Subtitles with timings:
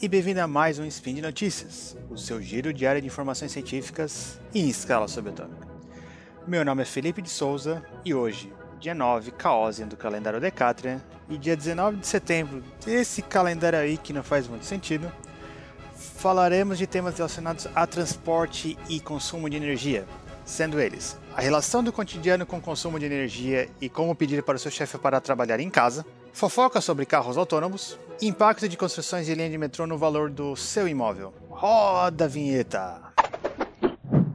[0.00, 4.38] e bem-vindo a mais um Spin de Notícias, o seu giro diário de informações científicas
[4.54, 5.66] em escala subatômica.
[6.46, 11.38] Meu nome é Felipe de Souza e hoje, dia 9, Caosian do calendário Decatrian, e
[11.38, 15.10] dia 19 de setembro desse calendário aí que não faz muito sentido,
[15.94, 20.04] falaremos de temas relacionados a transporte e consumo de energia,
[20.44, 24.56] sendo eles a relação do cotidiano com o consumo de energia e como pedir para
[24.56, 26.04] o seu chefe para trabalhar em casa,
[26.36, 30.86] fofoca sobre carros autônomos, impacto de construções de linha de metrô no valor do seu
[30.86, 31.32] imóvel.
[31.48, 33.00] Roda a vinheta!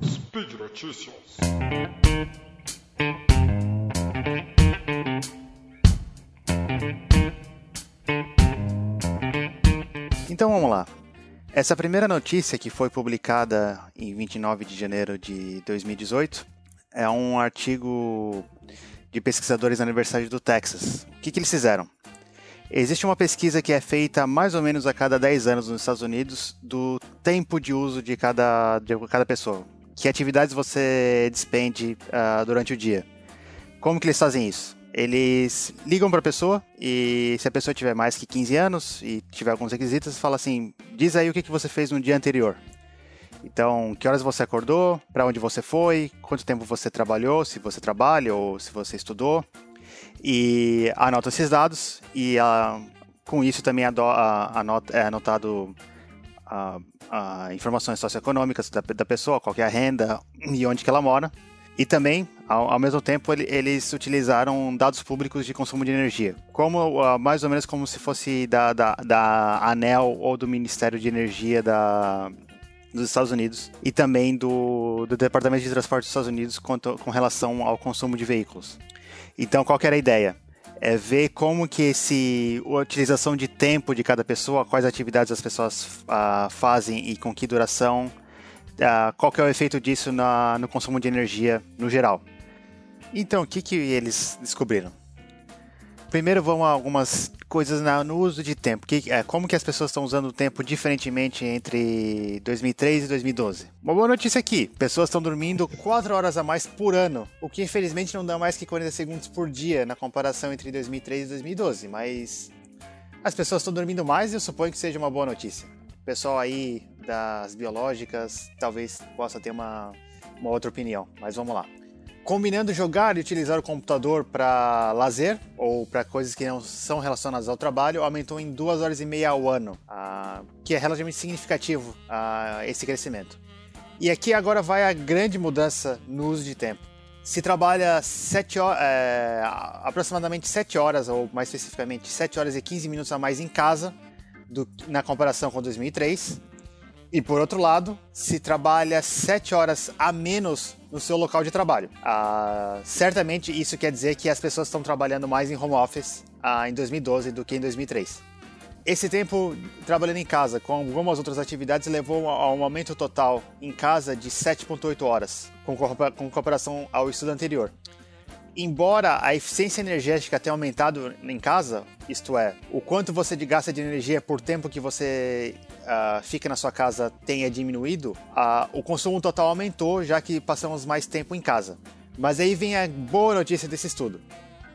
[0.03, 1.13] Speed Notícias.
[10.27, 10.87] Então vamos lá.
[11.53, 16.47] Essa primeira notícia, que foi publicada em 29 de janeiro de 2018,
[16.95, 18.43] é um artigo
[19.11, 21.05] de pesquisadores da Universidade do Texas.
[21.17, 21.87] O que, que eles fizeram?
[22.69, 26.01] Existe uma pesquisa que é feita mais ou menos a cada 10 anos nos Estados
[26.01, 29.65] Unidos do tempo de uso de cada, de cada pessoa.
[29.93, 33.05] Que atividades você despende uh, durante o dia.
[33.81, 34.77] Como que eles fazem isso?
[34.93, 39.21] Eles ligam para a pessoa e se a pessoa tiver mais que 15 anos e
[39.31, 42.55] tiver alguns requisitos, fala assim: diz aí o que, que você fez no dia anterior.
[43.43, 47.81] Então, que horas você acordou, para onde você foi, quanto tempo você trabalhou, se você
[47.81, 49.43] trabalha ou se você estudou.
[50.23, 52.85] E anota esses dados e uh,
[53.25, 55.75] com isso também anota, é anotado
[56.45, 61.01] uh, uh, informações socioeconômicas da, da, pessoa, qual é a renda e onde que ela
[61.01, 61.31] mora.
[61.77, 66.35] E também, ao, ao mesmo tempo, ele, eles utilizaram dados públicos de consumo de energia,
[66.51, 71.07] como mais ou menos como se fosse da, da, da ANEL ou do Ministério de
[71.07, 72.29] Energia da,
[72.93, 77.11] dos Estados Unidos e também do, do Departamento de Transporte dos Estados Unidos quanto, com
[77.11, 78.77] relação ao consumo de veículos.
[79.37, 80.35] Então, qual era a ideia?
[80.79, 85.39] É ver como que esse a utilização de tempo de cada pessoa, quais atividades as
[85.39, 88.11] pessoas uh, fazem e com que duração,
[88.73, 92.21] uh, qual que é o efeito disso na, no consumo de energia no geral.
[93.13, 95.00] Então, o que, que eles descobriram?
[96.11, 98.85] Primeiro vamos a algumas coisas no uso de tempo.
[98.85, 103.67] Que, é, como que as pessoas estão usando o tempo diferentemente entre 2003 e 2012?
[103.81, 107.63] Uma boa notícia aqui: pessoas estão dormindo 4 horas a mais por ano, o que
[107.63, 111.87] infelizmente não dá mais que 40 segundos por dia na comparação entre 2003 e 2012,
[111.87, 112.51] mas
[113.23, 115.65] as pessoas estão dormindo mais e eu suponho que seja uma boa notícia.
[116.01, 119.93] O pessoal aí das biológicas talvez possa ter uma,
[120.41, 121.65] uma outra opinião, mas vamos lá
[122.23, 127.49] combinando jogar e utilizar o computador para lazer ou para coisas que não são relacionadas
[127.49, 131.95] ao trabalho, aumentou em duas horas e meia ao ano, uh, que é relativamente significativo
[132.07, 133.39] uh, esse crescimento.
[133.99, 136.81] E aqui agora vai a grande mudança no uso de tempo.
[137.23, 139.43] Se trabalha sete é,
[139.83, 143.93] aproximadamente 7 horas, ou mais especificamente 7 horas e 15 minutos a mais em casa,
[144.49, 146.41] do, na comparação com 2003.
[147.11, 151.89] E por outro lado, se trabalha 7 horas a menos no seu local de trabalho.
[152.01, 156.69] Ah, certamente isso quer dizer que as pessoas estão trabalhando mais em home office ah,
[156.69, 158.21] em 2012 do que em 2003.
[158.85, 159.55] Esse tempo
[159.85, 164.29] trabalhando em casa com algumas outras atividades levou a um aumento total em casa de
[164.29, 167.71] 7,8 horas, com comparação ao estudo anterior
[168.55, 173.81] embora a eficiência energética tenha aumentado em casa, isto é, o quanto você gasta de
[173.81, 179.21] energia por tempo que você uh, fica na sua casa tenha diminuído, uh, o consumo
[179.21, 181.77] total aumentou, já que passamos mais tempo em casa.
[182.17, 184.19] Mas aí vem a boa notícia desse estudo.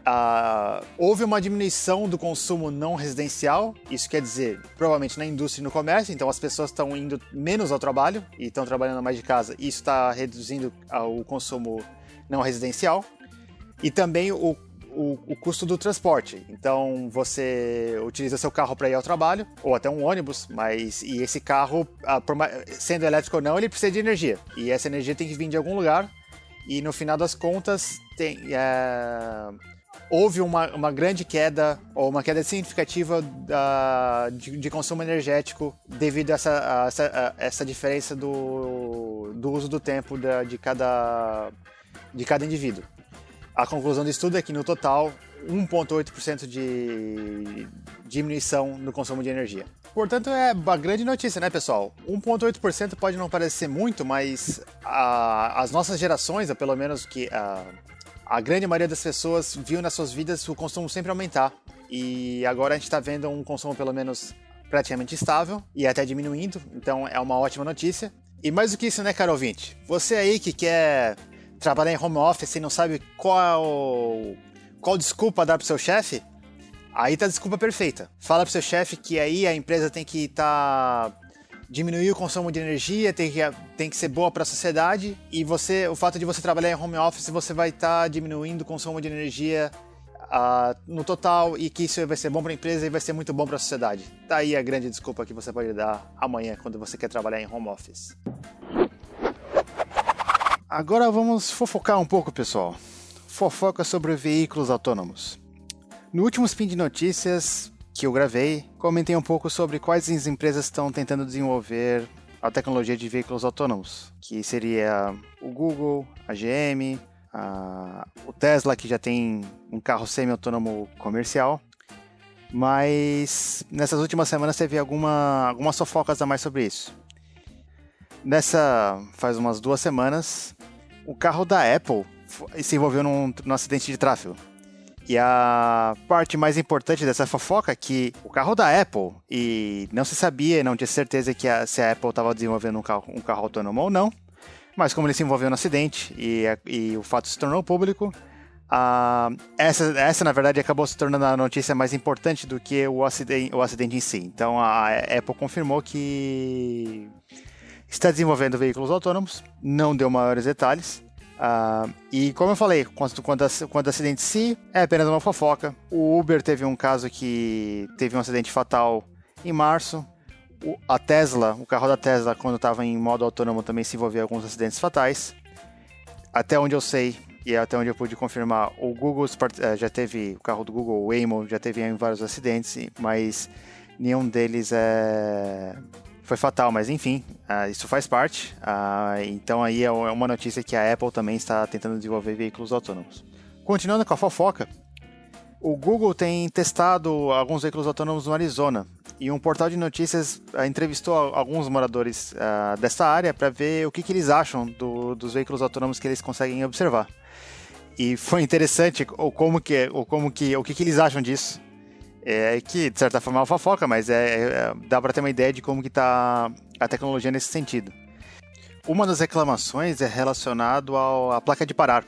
[0.08, 5.64] Uh, houve uma diminuição do consumo não residencial, isso quer dizer, provavelmente na indústria e
[5.64, 9.22] no comércio, então as pessoas estão indo menos ao trabalho e estão trabalhando mais de
[9.25, 11.84] casa, isso está reduzindo o consumo
[12.28, 13.04] não residencial
[13.82, 14.56] e também o,
[14.91, 16.44] o, o, custo do transporte.
[16.48, 21.22] Então você utiliza seu carro para ir ao trabalho, ou até um ônibus, mas e
[21.22, 21.87] esse carro,
[22.78, 24.38] sendo elétrico ou não, ele precisa de energia.
[24.56, 26.11] E essa energia tem que vir de algum lugar.
[26.69, 29.49] E no final das contas, tem, é,
[30.11, 36.31] houve uma, uma grande queda, ou uma queda significativa da, de, de consumo energético devido
[36.31, 41.50] a essa, a essa, a essa diferença do, do uso do tempo da, de, cada,
[42.12, 42.82] de cada indivíduo.
[43.56, 45.11] A conclusão do estudo é que, no total,
[45.49, 47.67] 1,8% de
[48.05, 49.64] diminuição no consumo de energia.
[49.94, 51.94] Portanto, é uma grande notícia, né, pessoal?
[52.06, 57.64] 1,8% pode não parecer muito, mas a, as nossas gerações, pelo menos que a,
[58.26, 61.50] a grande maioria das pessoas, viu nas suas vidas o consumo sempre aumentar.
[61.91, 64.35] E agora a gente está vendo um consumo, pelo menos,
[64.69, 68.12] praticamente estável e até diminuindo, então é uma ótima notícia.
[68.43, 69.79] E mais do que isso, né, caro ouvinte?
[69.87, 71.17] Você aí que quer
[71.58, 73.64] trabalhar em home office e não sabe qual,
[74.81, 76.23] qual desculpa dar pro seu chefe,
[76.97, 78.11] Aí tá a desculpa perfeita.
[78.19, 81.20] Fala pro seu chefe que aí a empresa tem que estar tá
[81.69, 83.41] diminuir o consumo de energia, tem que,
[83.76, 86.75] tem que ser boa para a sociedade e você, o fato de você trabalhar em
[86.75, 89.70] home office, você vai estar tá diminuindo o consumo de energia
[90.23, 93.12] uh, no total e que isso vai ser bom para a empresa e vai ser
[93.12, 94.03] muito bom para a sociedade.
[94.26, 97.47] Tá aí a grande desculpa que você pode dar amanhã quando você quer trabalhar em
[97.47, 98.17] home office.
[100.76, 102.76] Agora vamos fofocar um pouco, pessoal.
[103.28, 105.40] Fofoca sobre veículos autônomos.
[106.12, 110.67] No último spin de notícias, que eu gravei, comentei um pouco sobre quais as empresas
[110.67, 112.06] estão tentando desenvolver
[112.43, 117.00] a tecnologia de veículos autônomos, que seria o Google, a GM,
[117.32, 121.58] a, o Tesla, que já tem um carro semi-autônomo comercial.
[122.52, 126.94] Mas nessas últimas semanas teve alguma, algumas fofocas a mais sobre isso.
[128.26, 130.56] Nessa, faz umas duas semanas,
[131.06, 132.05] o carro da Apple
[132.62, 134.37] se envolveu num, num acidente de tráfego.
[135.08, 140.05] E a parte mais importante dessa fofoca é que o carro da Apple, e não
[140.05, 143.20] se sabia, não tinha certeza que a, se a Apple estava desenvolvendo um carro, um
[143.20, 144.12] carro autônomo ou não,
[144.76, 148.12] mas como ele se envolveu no acidente e, e o fato se tornou público,
[149.56, 152.97] essa, essa, na verdade, acabou se tornando a notícia mais importante do que o
[153.53, 154.19] o acidente em si.
[154.19, 157.08] Então, a Apple confirmou que
[157.88, 161.05] está desenvolvendo veículos autônomos, não deu maiores detalhes,
[161.37, 165.75] Uh, e como eu falei, quanto, quanto, quanto acidente é apenas uma fofoca.
[165.91, 169.05] O Uber teve um caso que teve um acidente fatal
[169.44, 170.05] em março.
[170.65, 174.21] O, a Tesla, o carro da Tesla, quando estava em modo autônomo, também se envolveu
[174.21, 175.35] em alguns acidentes fatais.
[176.32, 179.27] Até onde eu sei e até onde eu pude confirmar, o Google
[179.61, 183.49] eh, já teve, o carro do Google, o Waymo, já teve vários acidentes, mas
[184.00, 185.77] nenhum deles é
[186.26, 188.55] foi fatal, mas enfim, uh, isso faz parte.
[188.61, 192.73] Uh, então aí é, é uma notícia que a Apple também está tentando desenvolver veículos
[192.73, 193.25] autônomos.
[193.64, 194.69] Continuando com a fofoca,
[195.61, 198.87] o Google tem testado alguns veículos autônomos no Arizona
[199.20, 203.93] e um portal de notícias uh, entrevistou alguns moradores uh, dessa área para ver o
[203.93, 207.06] que, que eles acham do, dos veículos autônomos que eles conseguem observar.
[207.96, 211.64] E foi interessante o como que, o como que, o que, que eles acham disso
[212.26, 215.31] é que, de certa forma, é uma fofoca, mas é, é dá para ter uma
[215.31, 216.50] ideia de como que tá
[216.81, 217.93] a tecnologia nesse sentido.
[218.88, 222.05] Uma das reclamações é relacionado à placa de parar.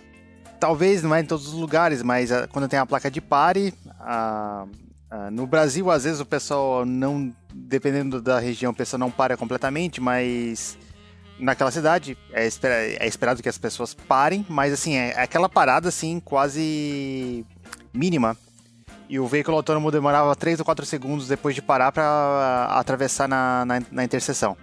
[0.59, 3.73] Talvez não é em todos os lugares, mas a, quando tem a placa de pare,
[4.01, 4.67] a,
[5.09, 9.37] a, no Brasil às vezes o pessoal não, dependendo da região, o pessoal não para
[9.37, 10.77] completamente, mas
[11.39, 15.89] naquela cidade é, é esperado que as pessoas parem, mas assim é, é aquela parada
[15.89, 17.47] assim quase
[17.95, 18.37] mínima
[19.09, 23.65] e o veículo autônomo demorava 3 ou 4 segundos depois de parar para atravessar na,
[23.65, 24.57] na, na interseção.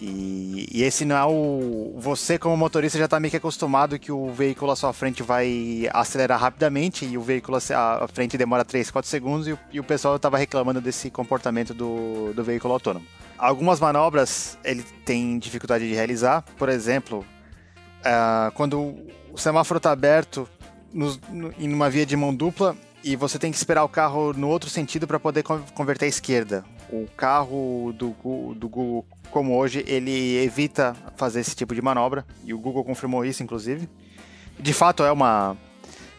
[0.00, 1.94] E, e, esse não é o.
[1.98, 5.88] Você, como motorista, já está meio que acostumado que o veículo à sua frente vai
[5.92, 9.84] acelerar rapidamente e o veículo à frente demora 3, 4 segundos e o, e o
[9.84, 13.06] pessoal estava reclamando desse comportamento do, do veículo autônomo.
[13.38, 17.24] Algumas manobras ele tem dificuldade de realizar, por exemplo,
[18.00, 18.96] uh, quando
[19.32, 20.48] o semáforo está aberto
[20.92, 24.32] no, no, em uma via de mão dupla, e você tem que esperar o carro
[24.32, 26.64] no outro sentido para poder converter à esquerda.
[26.90, 28.14] O carro do,
[28.54, 33.24] do Google, como hoje, ele evita fazer esse tipo de manobra, e o Google confirmou
[33.24, 33.88] isso, inclusive.
[34.58, 35.54] De fato, é uma,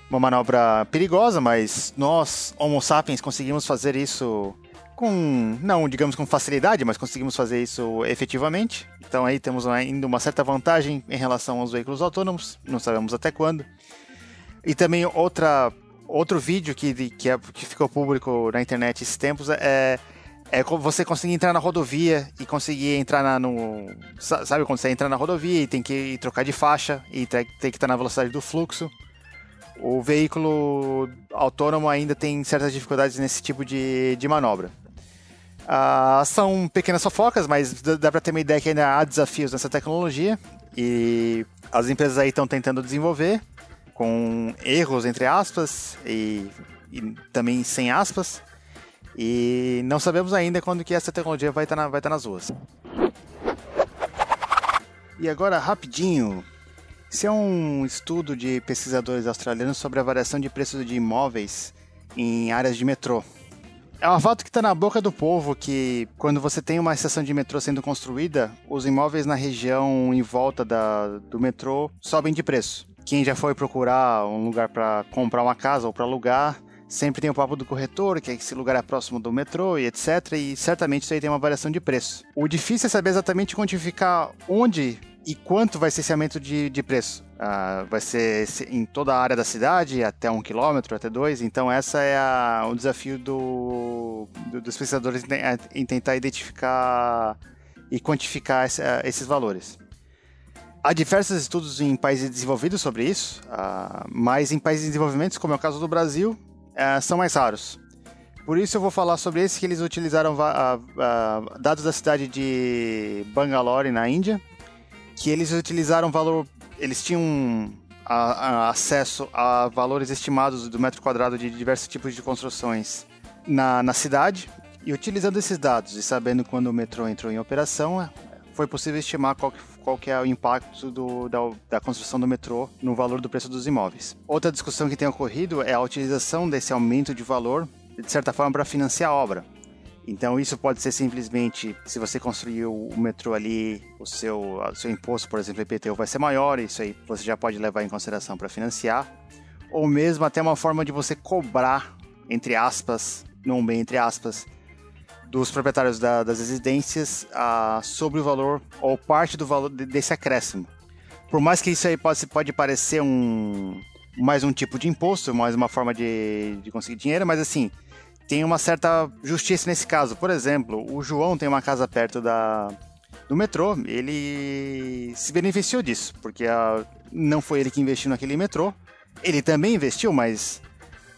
[0.09, 4.53] uma manobra perigosa, mas nós, Homo sapiens, conseguimos fazer isso
[4.95, 8.87] com, não digamos com facilidade, mas conseguimos fazer isso efetivamente.
[9.07, 13.31] Então aí temos ainda uma certa vantagem em relação aos veículos autônomos, não sabemos até
[13.31, 13.65] quando.
[14.63, 15.71] E também outra
[16.07, 19.99] Outro vídeo que, que, é, que ficou público na internet esses tempos é,
[20.51, 23.87] é você conseguir entrar na rodovia e conseguir entrar na, no.
[24.19, 27.67] Sabe quando você entra na rodovia e tem que trocar de faixa e tem, que
[27.67, 28.89] estar na velocidade do fluxo?
[29.81, 34.71] O veículo autônomo ainda tem certas dificuldades nesse tipo de, de manobra.
[35.67, 39.67] Ah, são pequenas fofocas, mas dá para ter uma ideia que ainda há desafios nessa
[39.67, 40.39] tecnologia
[40.77, 43.41] e as empresas aí estão tentando desenvolver
[43.95, 46.51] com erros entre aspas e,
[46.91, 47.01] e,
[47.33, 48.43] também sem aspas.
[49.17, 52.51] E não sabemos ainda quando que essa tecnologia vai estar, tá na, tá nas ruas.
[55.17, 56.43] E agora, rapidinho.
[57.11, 61.73] Esse é um estudo de pesquisadores australianos sobre a variação de preços de imóveis
[62.17, 63.23] em áreas de metrô.
[64.01, 67.23] É um fato que está na boca do povo que, quando você tem uma estação
[67.23, 72.43] de metrô sendo construída, os imóveis na região em volta da, do metrô sobem de
[72.43, 72.85] preço.
[73.05, 77.29] Quem já foi procurar um lugar para comprar uma casa ou para alugar, sempre tem
[77.29, 80.33] o papo do corretor, que esse lugar é próximo do metrô e etc.
[80.33, 82.23] E certamente isso aí tem uma variação de preço.
[82.35, 86.83] O difícil é saber exatamente quantificar onde E quanto vai ser esse aumento de, de
[86.83, 87.25] preço?
[87.35, 91.41] Uh, vai ser em toda a área da cidade, até um quilômetro, até dois.
[91.41, 97.37] Então, essa é o desafio do, do, dos pesquisadores em, em, tentar identificar
[97.89, 99.79] e quantificar essa, esses valores.
[100.85, 105.51] Há diversos estudos em países desenvolvidos sobre isso, uh, mas em países em desenvolvimento, como
[105.51, 106.37] é o caso do Brasil,
[106.73, 107.79] uh, são mais raros.
[108.45, 110.37] Por isso eu vou falar sobre esse que eles utilizaram
[111.59, 114.39] dados da cidade de Bangalore, na Índia,
[115.15, 116.45] que eles utilizaram valor.
[116.77, 117.73] Eles tinham
[118.05, 123.07] acesso a valores estimados do metro quadrado de diversos tipos de construções
[123.47, 124.47] na, na cidade.
[124.85, 128.07] E utilizando esses dados e sabendo quando o metrô entrou em operação,
[128.55, 132.69] foi possível estimar qual, qual que é o impacto do, da, da, construção do metrô
[132.81, 134.15] no valor do preço dos imóveis.
[134.25, 137.67] Outra discussão que tem ocorrido é a utilização desse aumento de valor,
[138.01, 139.45] de certa forma, para financiar a obra.
[140.07, 144.89] Então isso pode ser simplesmente, se você construir o metrô ali, o seu, o seu
[144.89, 148.37] imposto, por exemplo, IPTU vai ser maior, isso aí você já pode levar em consideração
[148.37, 149.11] para financiar.
[149.71, 151.97] Ou mesmo até uma forma de você cobrar,
[152.29, 154.45] entre aspas, não bem entre aspas,
[155.39, 160.65] dos proprietários da, das residências uh, sobre o valor ou parte do valor desse acréscimo.
[161.29, 163.79] Por mais que isso aí pode, pode parecer um
[164.17, 167.69] mais um tipo de imposto, mais uma forma de, de conseguir dinheiro, mas assim,
[168.29, 170.15] tem uma certa justiça nesse caso.
[170.15, 172.69] Por exemplo, o João tem uma casa perto da,
[173.27, 178.73] do metrô, ele se beneficiou disso, porque a, não foi ele que investiu naquele metrô.
[179.21, 180.61] Ele também investiu, mas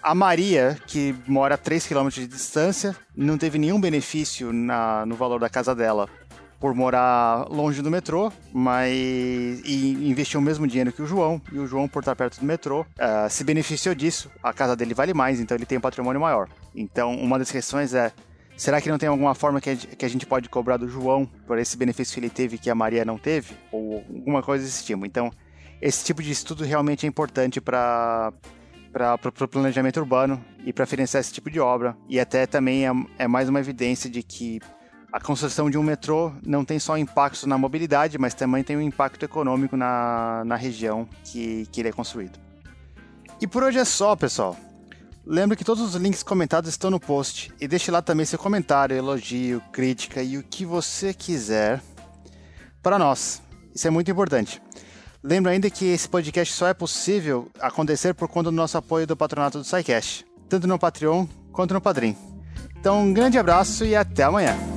[0.01, 5.15] a Maria, que mora a 3 km de distância, não teve nenhum benefício na, no
[5.15, 6.07] valor da casa dela
[6.59, 8.91] por morar longe do metrô, mas
[9.63, 12.45] e investiu o mesmo dinheiro que o João, e o João, por estar perto do
[12.45, 14.31] metrô, uh, se beneficiou disso.
[14.41, 16.49] A casa dele vale mais, então ele tem um patrimônio maior.
[16.75, 18.11] Então, uma das questões é:
[18.55, 21.77] será que não tem alguma forma que a gente pode cobrar do João por esse
[21.77, 23.55] benefício que ele teve que a Maria não teve?
[23.71, 25.05] Ou alguma coisa desse tipo?
[25.05, 25.31] Então,
[25.79, 28.33] esse tipo de estudo realmente é importante para
[28.91, 31.95] para o planejamento urbano e para financiar esse tipo de obra.
[32.09, 34.59] E até também é, é mais uma evidência de que
[35.11, 38.81] a construção de um metrô não tem só impacto na mobilidade, mas também tem um
[38.81, 42.37] impacto econômico na, na região que, que ele é construído.
[43.39, 44.57] E por hoje é só, pessoal.
[45.25, 48.95] Lembre que todos os links comentados estão no post e deixe lá também seu comentário,
[48.95, 51.81] elogio, crítica e o que você quiser
[52.81, 53.41] para nós.
[53.75, 54.61] Isso é muito importante.
[55.23, 59.17] Lembro ainda que esse podcast só é possível acontecer por conta do nosso apoio do
[59.17, 62.15] patronato do SciCast, tanto no Patreon quanto no Padrim.
[62.79, 64.76] Então, um grande abraço e até amanhã!